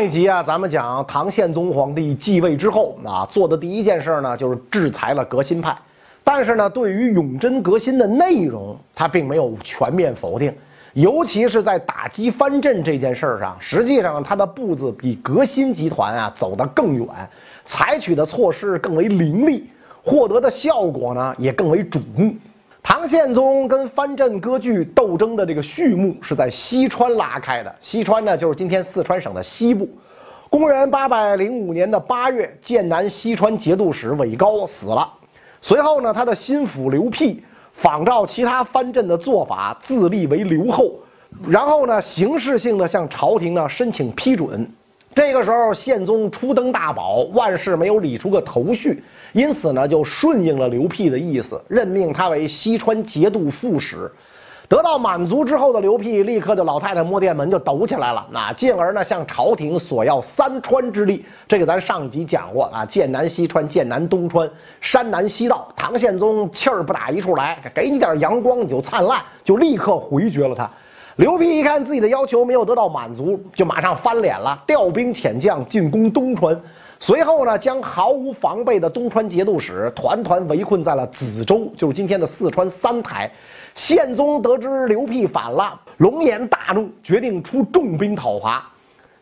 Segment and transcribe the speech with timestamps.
[0.00, 5.76] 上一集啊，咱们讲唐宪宗皇帝继位之后啊，做的第一件事呢，就是制裁了革新派。
[6.24, 10.50] 但是呢，对于永贞革新的内容，他并没有全面否定。
[10.94, 17.06] 尤其是在打击藩镇这件事上，实际上他的步子比革新集团啊走得更远，
[17.66, 19.68] 采取的措施更为凌厉，
[20.02, 22.34] 获得的效果呢也更为瞩目。
[22.92, 27.72] 唐宪宗跟藩镇割据斗争的这个序幕是在西川拉开的。
[27.80, 29.88] 西川呢，就是今天四川省的西部。
[30.48, 35.08] 公元八百零五年的八月，剑南西川节度使韦高死了。
[35.60, 40.94] 随后呢，他的心腹刘辟仿照其他藩镇的做法，自立为刘后，
[41.46, 44.68] 然后呢，形式性的向朝廷呢申请批准。
[45.14, 49.00] 这个时候，宪宗初登大宝，万事没有理出个头绪。
[49.32, 54.10] 因此呢，就顺应了刘辟的意思，任命他为西川节度副使。
[54.68, 61.24] 得到满足之后的刘辟，立刻就老太太摸电门就抖起来了，那进而呢向朝廷索要三川之力。
[61.48, 64.48] 这个咱上集讲过啊，剑南西川、剑南东川、
[64.80, 65.72] 山南西道。
[65.74, 70.70] 唐宪宗气儿不打一处来，给你点阳光你就灿烂，就立刻回绝了他。
[71.16, 76.56] 刘辟一看自己的要求没有得到满足，就马上翻脸了，调兵遣将进攻东川。
[77.02, 83.28] 随后呢，将毫无防备的东川节度使团团围困在了梓州，就是今天的四川三台。
[83.74, 88.70] 宪宗得知刘辟反了，龙颜大怒，决定出重兵讨伐。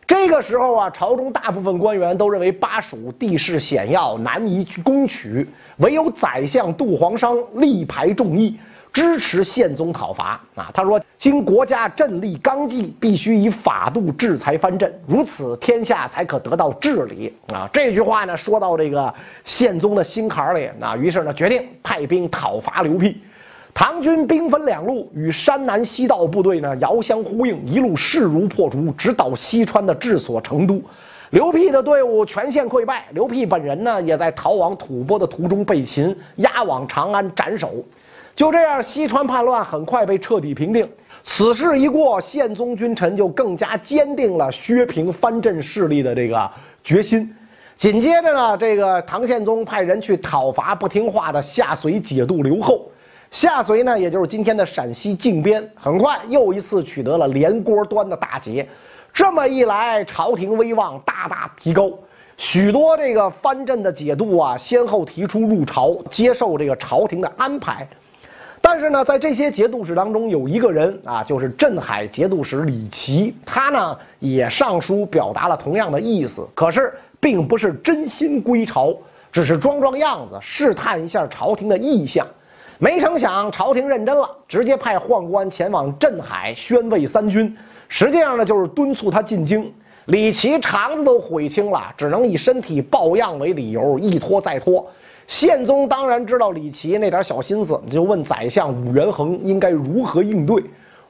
[0.05, 8.59] 这个时候啊，朝中大部分官员都认为巴蜀地势险要，难以攻取，唯有宰相杜黄商力排众议。
[8.91, 10.71] 支持宪宗讨伐啊！
[10.73, 19.13] 他说：“经国家振立纲纪，必须以法度制裁藩镇，如此天下才可得到治理啊！”这句话呢，说到这个
[19.43, 23.21] 宪宗的心坎里啊，于是呢，决定派兵讨伐刘辟。
[23.73, 30.81] 唐军兵分两路，与山南西道部队呢遥相呼应，一路势如破竹，直捣西川的治所成都。
[31.29, 37.71] 刘辟的队伍全线溃败，刘辟本人呢，也在逃往吐蕃的途中被擒，押往长安斩首。
[38.39, 40.89] 就这样，西川叛乱很快被彻底平定。
[41.23, 46.49] 此事一过，宪宗君臣就更加坚定了削平藩镇势力的这个
[46.81, 47.35] 决心。
[47.75, 52.89] 紧接着呢，这个唐宪宗派人去讨伐不听话的下隋节度刘后。
[53.29, 58.65] 下隋呢，也就是今天的陕西靖边，很快又一次取得了连锅端的大捷。
[59.11, 61.91] 这么一来，朝廷威望大大提高，
[62.37, 67.85] 许多这个藩镇的节度啊，先后提出入朝，接受这个朝廷的安排。
[68.61, 78.95] 但是呢，在这些节度使当中，有一个人啊，就是镇海节度使李琦，他呢也上书表达了同样的意思，可是并不是真心归朝，
[79.31, 82.25] 只是装装样子，试探一下朝廷的意向。
[82.77, 87.55] 没成想，朝廷认真了，直接派宦官前往镇海宣慰三军，
[87.87, 89.71] 实际上呢就是敦促他进京。
[90.05, 94.87] 李琦肠子都悔青了，只能以身体抱恙为理由，一拖再拖。
[95.29, 100.59] 宪宗当然知道李琦那点小心思，就问宰相武元衡应该如何应对。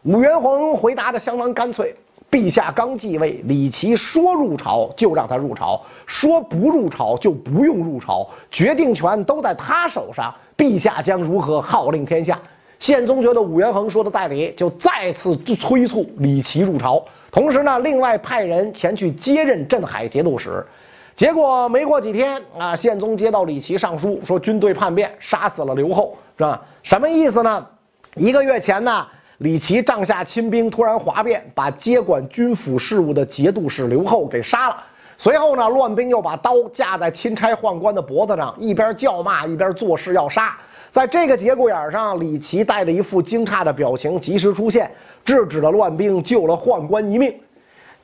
[0.03, 1.96] 武元衡回答的相当干脆：
[2.30, 10.36] 陛下刚继位，李琦说入朝就让他入朝，说不入朝就不用入朝，决定权都在他手上。
[10.57, 12.38] 陛下将如何号令天下？
[12.78, 17.01] 宪宗觉得武元衡说的在理，就再次催促李琦入朝，
[17.31, 20.62] 同时呢，另外派人前去接任镇海节度使。
[21.19, 26.62] 结果没过几天啊，宪宗接到李琦上书，说军队叛变，杀死了刘后，是吧？
[26.81, 27.68] 什么意思呢？
[28.16, 29.06] 一个月前呢，
[29.40, 34.81] 李琦帐下亲兵突然哗变，把接管军府事务的节度使刘后给杀了。
[35.18, 40.56] 随后呢，乱兵又把刀架在钦差宦官的脖子上，一边叫骂，一边作势要杀。
[40.90, 44.89] 在这个节骨眼上，李琦带着一副惊诧的表情及时出现，
[45.25, 47.38] 制止了乱兵，救了宦官一命。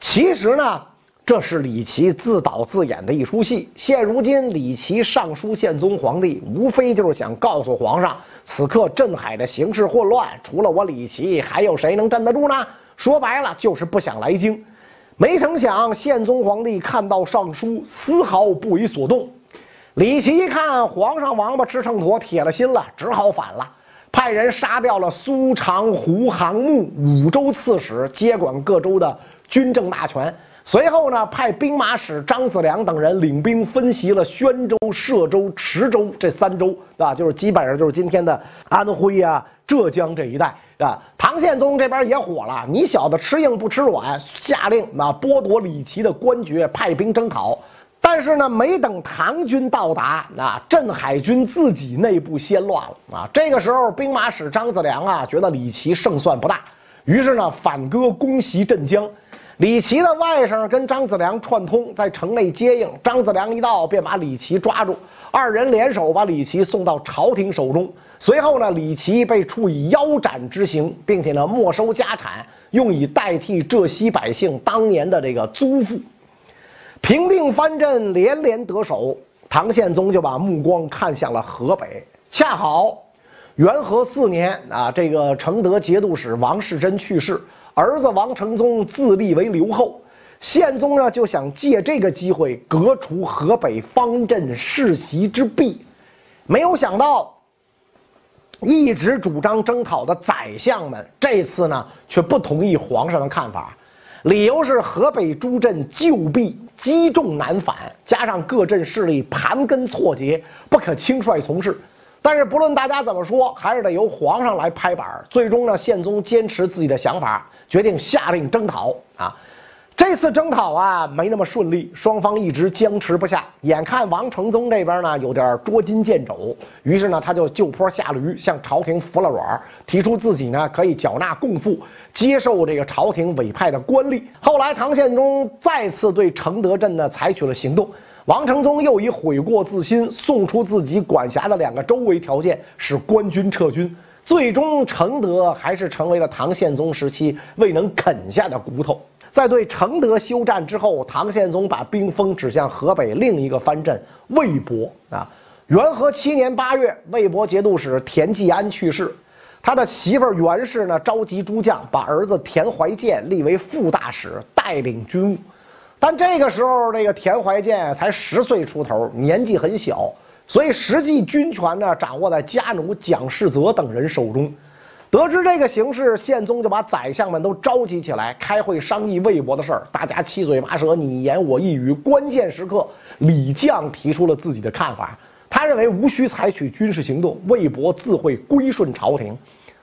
[0.01, 0.81] 其实呢。
[1.25, 3.67] 这是李琦自导自演的一出戏。
[3.75, 12.55] 现如今，李琦上书宪宗皇帝，无非就是想告诉皇上，此刻镇海的形势混乱，除了我李琦，还有谁能镇得住呢？
[12.95, 14.63] 说白了，就是不想来京。
[15.17, 19.27] 没成想，宪宗皇帝看到上书，丝毫不为所动。
[19.95, 23.67] 李琦一看皇上王八吃秤砣，铁了心了，只好反了，
[24.11, 30.31] 派人杀掉了苏常、胡杭木五州刺史，接管各州的军政大权。
[30.67, 40.99] 随后呢，派兵马使张子良等人领兵分袭了宣州、歙州、池州这三州，啊，就是基本上就是今天的安徽啊、浙江这一带，啊。
[41.19, 47.55] 唐宪宗这边也火了，你小子吃硬不吃软，下令啊剥夺李琦的官爵，派兵征讨。
[48.01, 53.29] 但是呢，没等唐军到达，啊，镇海军自己内部先乱了啊。
[53.31, 56.61] 这个时候，兵马使张子良啊，觉得李琦胜算不大，
[57.03, 59.07] 于是呢，反戈攻袭镇江。
[59.57, 62.89] 李琦的外甥跟张子良串通，在城内接应。
[63.01, 64.97] 张子良一到，便把李琦抓住，
[65.31, 67.89] 二人联手把李琦送到朝廷手中。
[68.19, 75.97] 随后呢，李琦被处以腰斩之刑，并且呢，没收家产，用以代替浙西百姓当年的这个租赋。
[76.99, 79.15] 平定藩镇，连连得手，
[79.47, 82.05] 唐宪宗就把目光看向了河北。
[82.29, 83.01] 恰好，
[83.55, 87.41] 元和四年啊，这个承德节度使王士贞去世。
[87.75, 89.99] 儿子王承宗自立为留后，
[90.39, 95.85] 宪宗呢就想借这个机会革除河北方阵世袭之弊，
[96.47, 97.37] 没有想到，
[98.61, 103.75] 一直主张征讨的宰相们这次呢却不同意皇上的看法，
[104.23, 107.75] 理由是河北诸镇旧弊积重难返，
[108.05, 111.77] 加上各镇势力盘根错节，不可轻率从事。
[112.21, 115.23] 但是不论大家怎么说，还是得由皇上来拍板。
[115.29, 117.47] 最终呢，宪宗坚持自己的想法。
[117.67, 119.35] 决定下令征讨啊！
[119.97, 123.45] 这次征讨啊没那么顺利，双方一直僵持不下。
[123.61, 126.53] 眼看王承宗这边呢有点捉襟见肘，
[126.83, 131.79] 于是呢他就就坡下驴，向朝廷服了软，提出自己呢可以缴纳贡赋，
[132.13, 134.21] 接受这个朝廷委派的官吏。
[134.41, 137.89] 后来唐宪宗再次对承德镇呢采取了行动，
[138.25, 143.95] 王承宗又以悔过自新，送出自己管辖的两个州为条件，使官军撤军。
[144.25, 148.99] 最终，承德还是成为了唐宪宗时期未能啃下的骨头。
[149.29, 154.91] 在对承德休战之后，唐宪宗把兵锋指向河北另一个藩镇魏博。
[155.11, 155.29] 啊，
[155.67, 159.13] 元和七年八月，魏博节度使田季安去世，
[159.61, 165.37] 他的媳妇袁氏呢召集诸将，把儿子田怀建立为副大使，带领军务。
[165.99, 170.11] 但这个时候，这个田怀建才十岁出头，年纪很小。
[170.47, 174.53] 所以，实际军权呢，掌握在家奴蒋世泽等人手中。
[175.09, 179.87] 得知这个形势，宪宗就把宰相们都召集起来，开会商议魏博的事儿。
[179.91, 181.91] 大家七嘴八舌，你言我一语。
[181.91, 182.85] 关键时刻，
[183.19, 185.17] 李绛提出了自己的看法。
[185.49, 189.37] 他认为无需采取军事行动，魏博自会归顺朝廷。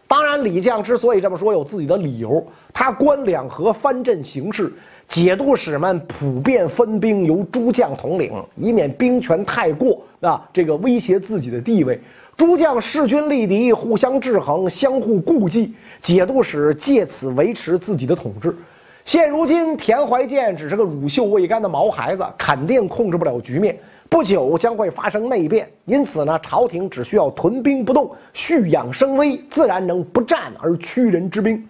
[0.07, 2.47] 当然，李绛之所以这么说，有自己的理由。
[2.73, 4.73] 他观两河藩镇形势。
[5.13, 12.01] 节度使们普遍分兵，由诸将统领，以免兵权太过啊，这个威胁自己的地位。
[12.35, 15.75] 诸将势均力敌，互相制衡，相互顾忌。
[16.01, 18.57] 节度使借此维持自己的统治。
[19.05, 23.79] 现如今，田怀建只是个乳臭未干的毛孩子，肯定控制不了局面。
[24.09, 31.63] 不久将会发生内变，因此呢，朝廷只需要屯兵不动，蓄养声威，自然能不战而屈人之兵。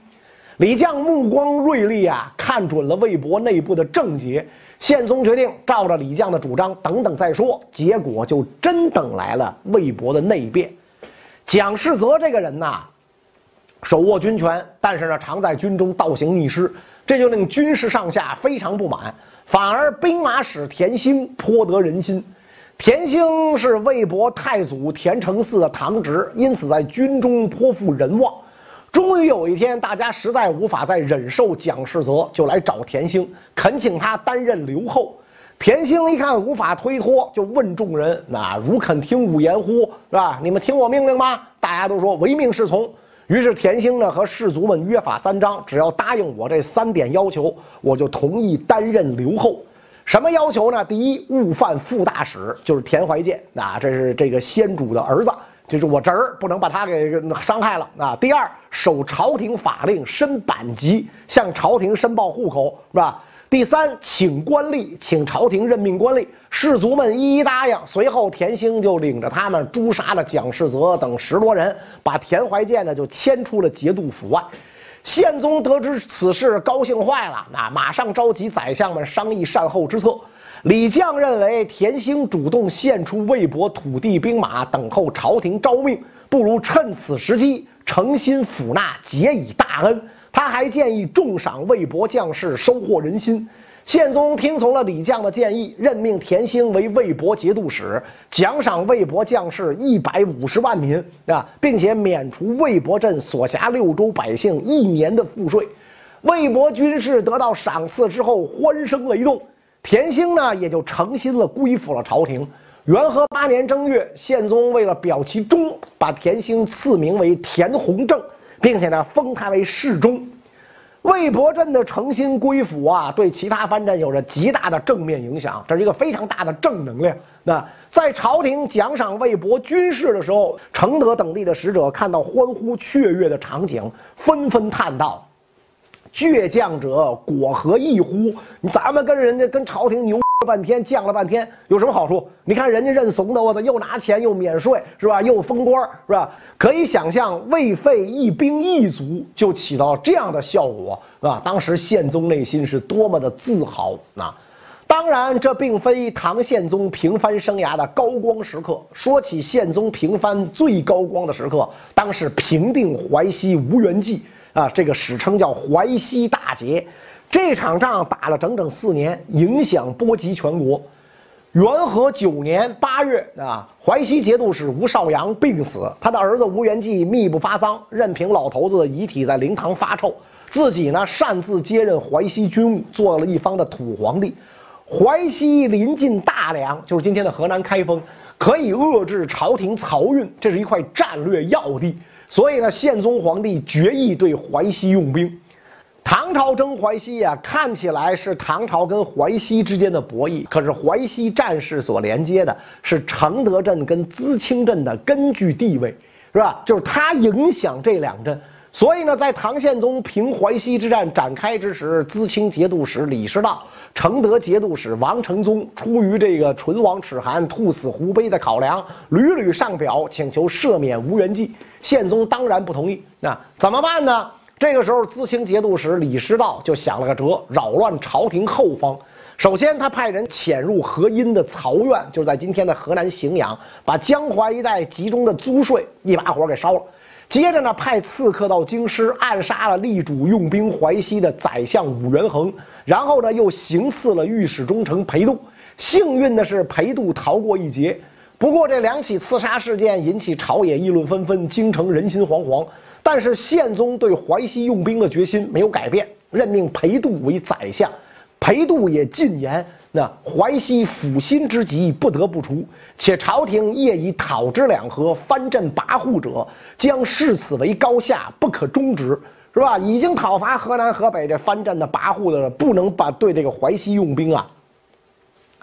[0.62, 4.46] 李将目光锐利啊，看准了魏博内部的症结。
[4.78, 7.60] 宪宗决定照着李将的主张，等等再说。
[7.72, 10.70] 结果就真等来了魏博的内变。
[11.44, 12.84] 蒋世泽这个人呐，
[13.82, 16.72] 手握军权，但是呢，常在军中倒行逆施，
[17.04, 19.12] 这就令军事上下非常不满。
[19.46, 22.22] 反而兵马使田兴颇得人心。
[22.78, 28.32] 田兴是魏博太祖田承嗣的堂侄，因此在军中颇负人望。
[28.92, 35.16] 终于有一天，大家实在无法再忍受蒋世泽，就来找田兴，恳请他担任留后。
[35.58, 39.80] 田兴一看无法推脱，就问众人：“那如肯听吾言乎？
[40.10, 40.38] 是吧？
[40.42, 42.88] 你们听我命令吗？”大家都说唯命是从。
[43.28, 49.62] 于是田兴呢和士卒们约法三章：只要答应我这三点要求，我就同意担任留后。
[50.04, 50.84] 什么要求呢？
[50.84, 55.30] 第一，勿犯副大使，就是田怀建，啊，这是这个先主的儿子。
[55.72, 57.10] 就是我侄儿不能把他给
[57.40, 58.14] 伤害了啊！
[58.20, 63.22] 第二，守朝廷法令，申版级，向朝廷申报户口，是吧？
[63.48, 67.78] 第三，请官吏，请朝廷任命官吏，士卒们一一答应。
[67.86, 74.42] 随后，田兴就领着他们诛杀了蒋世泽等十多人，把田怀建呢就迁出了节度府外。
[75.04, 80.18] 宪宗得知此事，高兴坏了，那马上召集宰相们商议善后之策。
[80.62, 90.00] 李绛认为田兴主动献出魏博土地兵马，等候朝廷诏命，不如趁此时机诚心抚纳，结以大恩。
[90.30, 93.48] 他还建议重赏魏博将士，收获人心。
[93.84, 98.00] 宪宗听从了李绛的建议，任命田兴为魏博节度使，
[98.30, 105.66] 奖赏魏博将士一百五十万民啊，并且免除魏博镇所辖六州百姓一年的赋税。
[106.20, 109.42] 魏博军士得到赏赐之后，欢声雷动。
[109.82, 112.46] 田兴呢，也就诚心了归附了朝廷。
[112.84, 118.20] 元和八年正月，宪宗为了表其忠，把田兴赐名为田弘正，
[118.60, 120.24] 并且呢，封他为侍中。
[121.02, 127.16] 魏博镇的诚心归附啊，对其他藩镇有着极大的正面影响，这是一个非常大的正能量。
[127.42, 135.26] 那在朝廷奖赏魏博军事的时候，承德等地的使者看到欢呼雀跃的场景，纷纷叹道
[136.12, 138.32] ：“倔强者果何异乎？
[138.70, 142.28] 咱们跟人家跟朝廷牛了半天，犟了半天，有什么好处？
[142.44, 145.22] 你看人家认怂的，我操，又拿钱又免税，是吧？
[145.22, 146.30] 又封官，是吧？
[146.58, 151.40] 可以想象，未费一兵一卒就起到这样的效果，是吧？
[151.42, 154.36] 当时宪宗内心是多么的自豪啊！
[154.86, 158.78] 当然，这并非唐宪宗平藩生涯的高光时刻。
[158.92, 164.20] 说起宪宗平藩最高光的时刻，当是平定淮西无缘记
[164.52, 166.86] 啊，这个史称叫淮西大捷。
[167.30, 170.80] 这场仗打了整整四年，影响波及全国。
[171.52, 180.14] 元和九年八月啊，淮西节度使吴少阳病死，他的儿子吴元济密不发丧，任凭老头子的遗体在灵堂发臭，
[180.48, 184.34] 自己呢擅自接任淮西军务，做了一方的土皇帝。
[184.86, 188.00] 淮西临近大梁，就是今天的河南开封，
[188.38, 191.94] 可以遏制朝廷漕运，这是一块战略要地。
[192.32, 195.38] 所以呢，宪宗皇帝决意对淮西用兵。
[196.02, 205.94] 唐朝征淮西呀，看起来是唐朝跟淮西之间的博弈，可是淮西战事所连接的是承德镇跟淄青镇的根据地位，
[206.32, 206.62] 是吧？
[206.64, 208.40] 就是它影响这两镇。
[208.72, 213.62] 所以呢，在唐宪宗平淮西之战展开之时，淄青节度使李师道。
[213.94, 221.52] 承德节度使王承宗出于这个唇亡齿寒、兔死狐悲的考量，屡屡上表请求赦免吴元济。
[221.82, 223.04] 宪宗当然不同意。
[223.20, 224.30] 那怎么办呢？
[224.58, 228.98] 这个时候，淄青节度使李师道就想了个辙，扰乱朝廷后方。
[229.36, 236.82] 首先，他派人潜入河阴的曹院，就是在今天的河南荥阳，把江淮一带集中的租税一把火给烧了。
[237.32, 242.52] 接着呢，派刺客到京师暗杀了力主用兵淮西的宰相武元衡，
[242.84, 245.38] 然后呢，又行刺了御史中丞裴度。
[245.78, 247.98] 幸运的是，裴度逃过一劫。
[248.36, 252.66] 不过，这两起刺杀事件引起朝野议论纷纷，京城人心惶惶。
[253.02, 257.90] 但是，宪宗对淮西用兵的决心没有改变，任命裴度为宰相。
[258.40, 259.64] 裴度也进言。
[259.94, 262.64] 那淮西抚心之急不得不除，
[262.96, 266.46] 且朝廷业已讨之两河，藩镇跋扈者
[266.78, 269.20] 将视此为高下，不可终止，
[269.52, 269.76] 是吧？
[269.76, 274.50] 已经讨伐河南、河北这藩镇的跋扈的，不能把对这个淮西用兵啊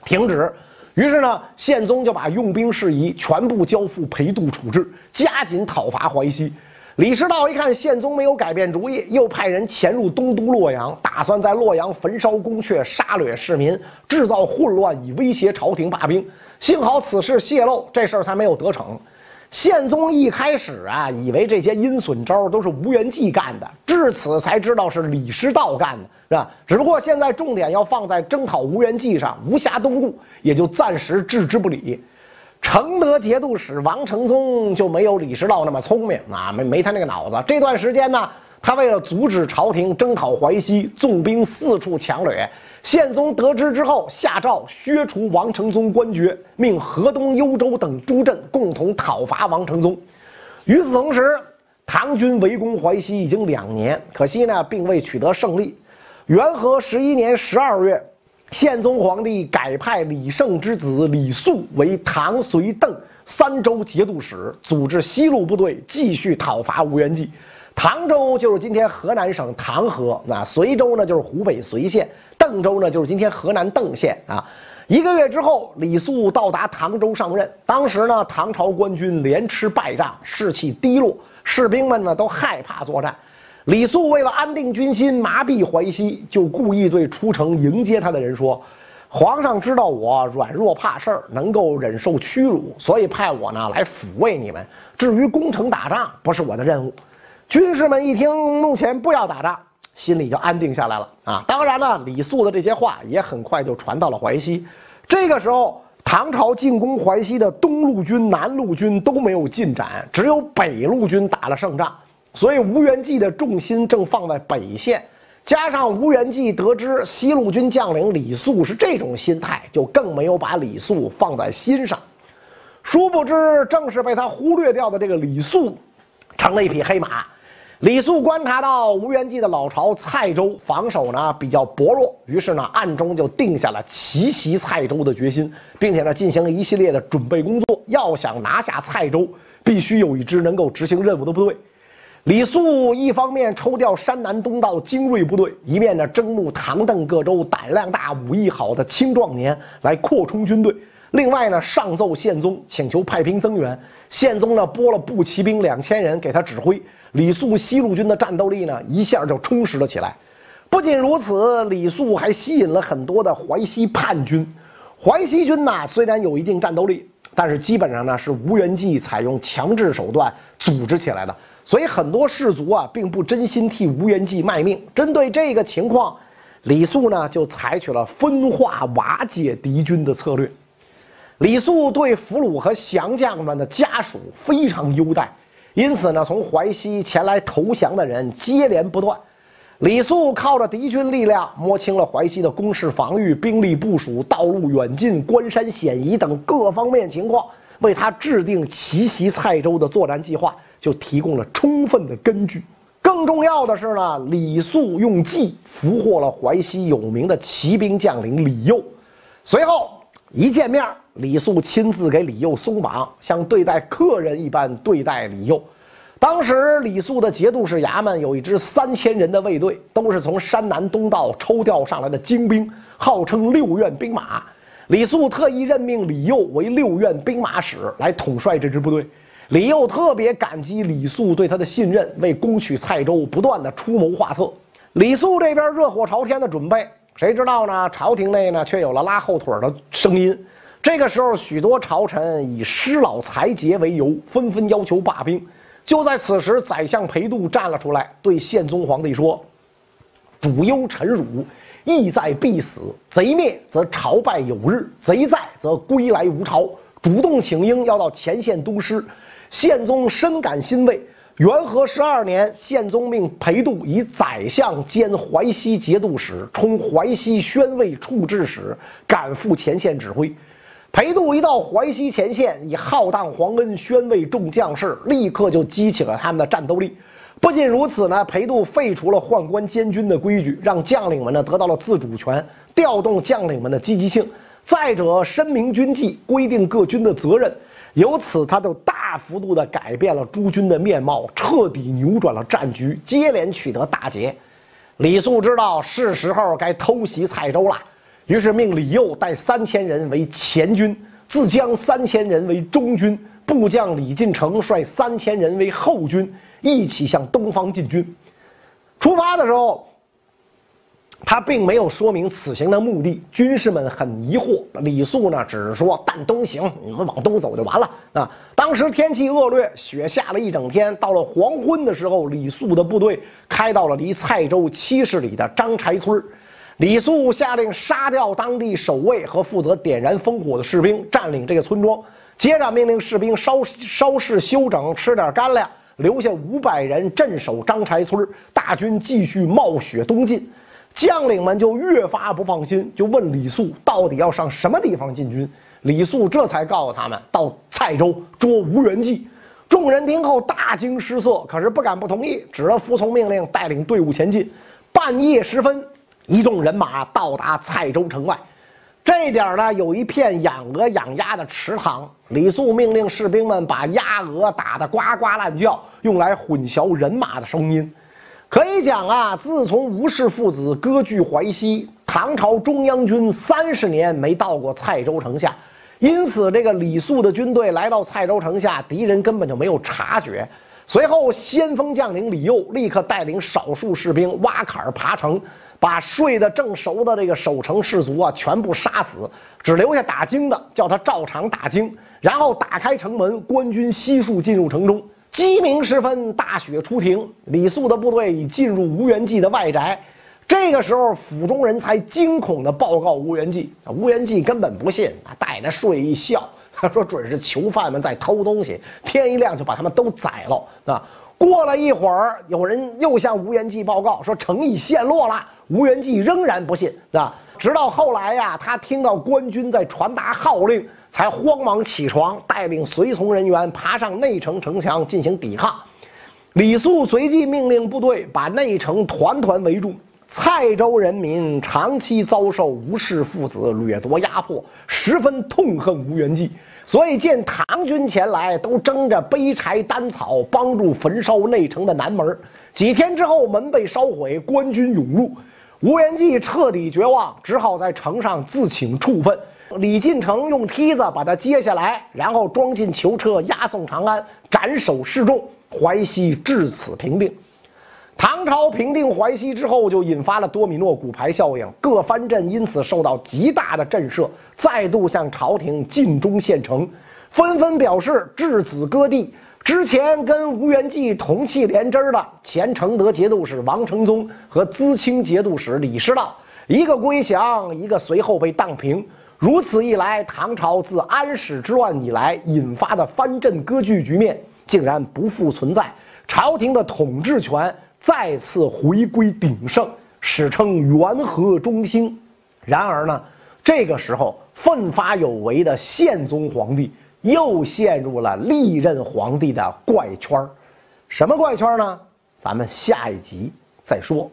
[0.05, 0.53] 停止。
[0.93, 6.53] 于是呢，宪宗就把用兵事宜全部交付裴度处置，加紧讨伐淮西。
[6.99, 16.27] 李师道一看宪宗没有改变主意，又派人潜入东都洛阳，打算在洛阳焚烧宫阙、杀掠市民，制造混乱，以威胁朝廷罢兵。
[16.59, 18.99] 幸好此事泄露，这事儿才没有得逞。
[19.49, 26.51] 宪宗一开始啊，以为这些阴损招都是吴元济干的，至此才知道是李师道干的，是吧？
[26.67, 32.03] 只不过现在重点要放在征讨吴元济上，无暇东顾，也就暂时置之不理。
[32.71, 37.43] 承德节度使王承宗就没有李师道那么聪明啊，没没他那个脑子。
[37.47, 38.29] 这段时间呢，
[38.61, 42.47] 他为了阻止朝廷征讨淮西，纵兵四处抢掠。
[42.83, 49.97] 宪宗得知之后，下诏削除王承宗官爵，命河东、幽州等诸镇共同讨伐王承宗。
[50.65, 51.39] 与此同时，
[51.87, 55.75] 唐军围攻淮西已经两年，可惜呢，并未取得胜利。
[56.27, 57.99] 元和十一年十二月。
[58.51, 67.29] 宪宗皇帝改派李胜之子李肃为唐、隋、邓三州节度使，组织西路部队继续讨伐吴元济。
[67.75, 74.43] 唐州就是今天河南省唐河，那随州呢就是湖北随县，邓州呢就是今天河南邓县啊。
[74.87, 77.47] 一个月之后，李肃到达唐州上任。
[77.67, 83.15] 当时呢，唐朝官军连吃败仗，士气低落，士兵们呢都害怕作战。
[83.65, 88.59] 李肃为了安定军心、麻痹淮西，就故意对出城迎接他的人说
[89.09, 94.65] ：“皇上知道我软弱怕事儿，能够忍受屈辱，所以派我呢来抚慰你们。
[94.97, 96.91] 至于攻城打仗，不是我的任务。”
[97.49, 98.29] 军士们一听，
[98.61, 99.59] 目前不要打仗，
[99.93, 101.43] 心里就安定下来了啊！
[101.47, 104.65] 当然了，李肃的这些话也很快就传到了淮西。
[105.05, 111.93] 这个时候，唐朝进攻淮西的东路军、南路军都没有进展，只有北路军打了胜仗。
[112.39, 115.03] 所以吴元济的重心正放在北线，
[115.43, 121.99] 加上吴元济得知西路军将领李肃是这种心态，就更没有把李肃放在心上。
[122.81, 123.33] 殊不知，
[123.69, 125.77] 正是被他忽略掉的这个李肃，
[126.37, 127.25] 成了一匹黑马。
[127.79, 137.81] 李肃观察到吴元济的老巢蔡州防守呢比较薄弱，于是呢暗中就定下了奇袭蔡州的决心，并且呢进行了一系列的准备工作。
[137.87, 139.27] 要想拿下蔡州，
[139.61, 141.57] 必须有一支能够执行任务的部队。
[142.25, 150.75] 李肃一方面抽调山南东道精锐部队，一面呢征募唐邓各州胆量大、武艺好的青壮年来扩充军队。
[151.11, 153.77] 另外呢，上奏宪宗，请求派兵增援。
[154.09, 156.79] 宪宗呢拨了步骑兵两千人给他指挥。
[157.13, 160.15] 李肃西路军的战斗力呢一下就充实了起来。
[160.69, 164.45] 不仅如此，李肃还吸引了很多的淮西叛军。
[165.01, 174.81] 淮西军呐，虽然有一定战斗力，但是基本上呢是吴元济采用强制手段组织起来的，所以很多士卒啊并不真心替吴元济卖命。
[174.95, 176.15] 针对这个情况，
[176.63, 180.49] 李肃呢就采取了分化瓦解敌军的策略。
[181.39, 185.31] 李肃对俘虏和降将们的家属非常优待，
[185.73, 189.17] 因此呢，从淮西前来投降的人接连不断。
[189.77, 197.45] 李肃靠着敌军力量摸清了淮西的攻势防御、兵力部署、道路远近、关山险夷等各方面情况，
[197.79, 202.63] 为他制定奇袭蔡州的作战计划就提供了充分的根据。
[203.01, 208.83] 更重要的是呢，李肃用计俘获了淮西有名的骑兵将领李佑。
[209.43, 209.89] 随后
[210.31, 210.83] 一见面，
[211.15, 215.61] 李肃亲自给李佑松绑，像对待客人一般对待李佑。
[216.19, 224.43] 当时李肃的节度使衙门有一支三千人的卫队，都是从山南东道抽调上来的精兵，号称六院兵马。
[224.87, 229.07] 李肃特意任命李佑为六院兵马使来统帅这支部队。
[229.49, 234.47] 李佑特别感激李肃对他的信任，为攻取蔡州不断的出谋划策。
[234.93, 237.89] 李肃这边热火朝天的准备，谁知道呢？
[237.89, 240.37] 朝廷内呢却有了拉后腿的声音。
[240.83, 245.43] 这个时候，许多朝臣以失老财节为由，纷纷要求罢兵。
[245.83, 249.43] 就在此时，宰相裴度站了出来，对宪宗皇帝说
[250.39, 251.25] ：“主忧臣辱，
[251.85, 252.81] 意在必死。
[253.09, 256.69] 贼灭则朝拜有日，贼在则归来无朝。
[257.01, 259.03] 主动请缨，要到前线督师。”
[259.49, 261.01] 宪宗深感欣慰。
[261.37, 270.29] 元和十二年，宪宗命裴度以宰相兼淮西节度使，充淮西宣慰处置使，赶赴前线指挥。
[270.91, 276.97] 裴度一到淮西前线，以浩荡皇恩宣慰众将士，立刻就激起了他们的战斗力。
[277.39, 284.27] 不仅如此呢，裴度废除了宦官监军的规矩，让将领们呢得到了自主权，调动将领们的积极性。
[284.61, 287.49] 再者，申明军纪，规定各军的责任，
[287.93, 294.35] 由此他就大幅度地改变了诸军的面貌，彻底扭转了战局，接连取得大捷。
[294.97, 297.77] 李肃知道是时候该偷袭蔡州了。
[298.27, 300.95] 于是命李佑带三千人为前军，
[301.27, 308.05] 自将三千人为中军，部将李进成率三千人为后军，一起向东方进军。
[308.99, 309.88] 出发的时候，
[311.25, 314.63] 他并没有说明此行的目的，军士们很疑惑。
[314.81, 320.95] 李肃呢，只是说：“但东行，你们往东走就完了。”啊，当时天气恶劣，雪下了一整天。
[320.95, 326.23] 到了黄昏的时候，李肃的部队开到了离蔡州七十里的张柴村
[326.77, 332.01] 李肃下令杀掉当地守卫和负责点燃烽火的士兵，占领这个村庄。
[332.37, 338.25] 接着命令士兵稍稍事休整，吃点干粮，留下五百人镇守张柴村。
[338.53, 340.49] 大军继续冒雪东进，
[340.99, 345.49] 将领们就越发不放心，就问李肃到底要上什么地方进军。
[345.83, 349.25] 李肃这才告诉他们，到蔡州捉吴元济。
[349.69, 354.51] 众人听后大惊失色，可是不敢不同意，只得服从命令，带领队伍前进。
[354.91, 355.81] 半夜时分。
[356.25, 358.37] 一众人马到达蔡州城外，
[359.01, 362.11] 这点儿呢有一片养鹅养鸭的池塘。
[362.27, 367.89] 李肃命令士兵们把鸭鹅打得呱呱乱叫，用来混淆人马的声音。
[368.49, 375.55] 可以讲啊，自从吴氏父子割据淮西，唐朝中央军三十年没到过蔡州城下，
[375.99, 380.49] 因此这个李肃的军队来到蔡州城下，敌人根本就没有察觉。
[380.87, 385.39] 随后，先锋将领李佑立刻带领少数士兵挖坎爬城。
[385.81, 389.29] 把睡得正熟的这个守城士卒啊全部杀死，
[389.63, 395.01] 只留下打更的，叫他照常打更，然后打开城门，官军悉数进入城中。
[395.31, 399.99] 鸡鸣时分，大雪初停，李肃的部队已进入吴元济的外宅。
[400.47, 410.67] 这个时候，府中人才惊恐地报告吴元济，吴元济根本不信，他带着睡意笑，他说准是囚犯们在偷东西，天一亮就把他们都宰了。
[410.85, 411.03] 啊，
[411.37, 415.45] 过了一会儿，有人又向吴元济报告说城已陷落了。
[415.67, 417.33] 吴元济仍然不信，啊？
[417.59, 420.83] 直到后来呀，他听到官军在传达号令，
[421.19, 425.75] 才慌忙起床，带领随从人员爬上内城城墙进行抵抗。
[426.53, 429.93] 李肃随即命令部队把内城团团围住。
[430.29, 436.51] 蔡州人民长期遭受吴氏父子掠夺压迫，十分痛恨吴元济，
[436.85, 442.37] 所以见唐军前来，都争着背柴担草，帮助焚烧内城的南门。
[442.73, 445.35] 几天之后，门被烧毁，官军涌入。
[445.81, 449.37] 吴元济彻底绝望，只好在城上自请处分。
[449.77, 455.41] 李进成用梯子把他接下来，然后装进囚车，押送长安，斩首示众。
[455.71, 457.31] 淮西至此平定。
[458.17, 466.89] 唐朝平定淮西之后，就引发了多米诺骨牌效应，各藩镇因此受到极大的震慑，再度向朝廷尽忠献诚，
[467.29, 469.31] 纷纷表示质子割地。
[469.63, 479.05] 之前跟吴元济同气连枝的前承德节度使王承宗和资清节度使李师道，一个归降，一个随后被荡平。
[479.39, 485.89] 如此一来，唐朝自安史之乱以来引发的藩镇割据局面竟然不复存在，
[486.27, 487.73] 朝廷的统治权。
[488.01, 489.89] 再次回归鼎盛，
[490.21, 492.17] 史称元和中兴。
[492.65, 493.21] 然而呢，
[493.63, 500.47] 这个时候奋发有为的宪宗皇帝又陷入了历任皇帝的怪圈
[501.09, 501.99] 什么怪圈呢？
[502.41, 503.51] 咱们下一集
[503.83, 504.31] 再说。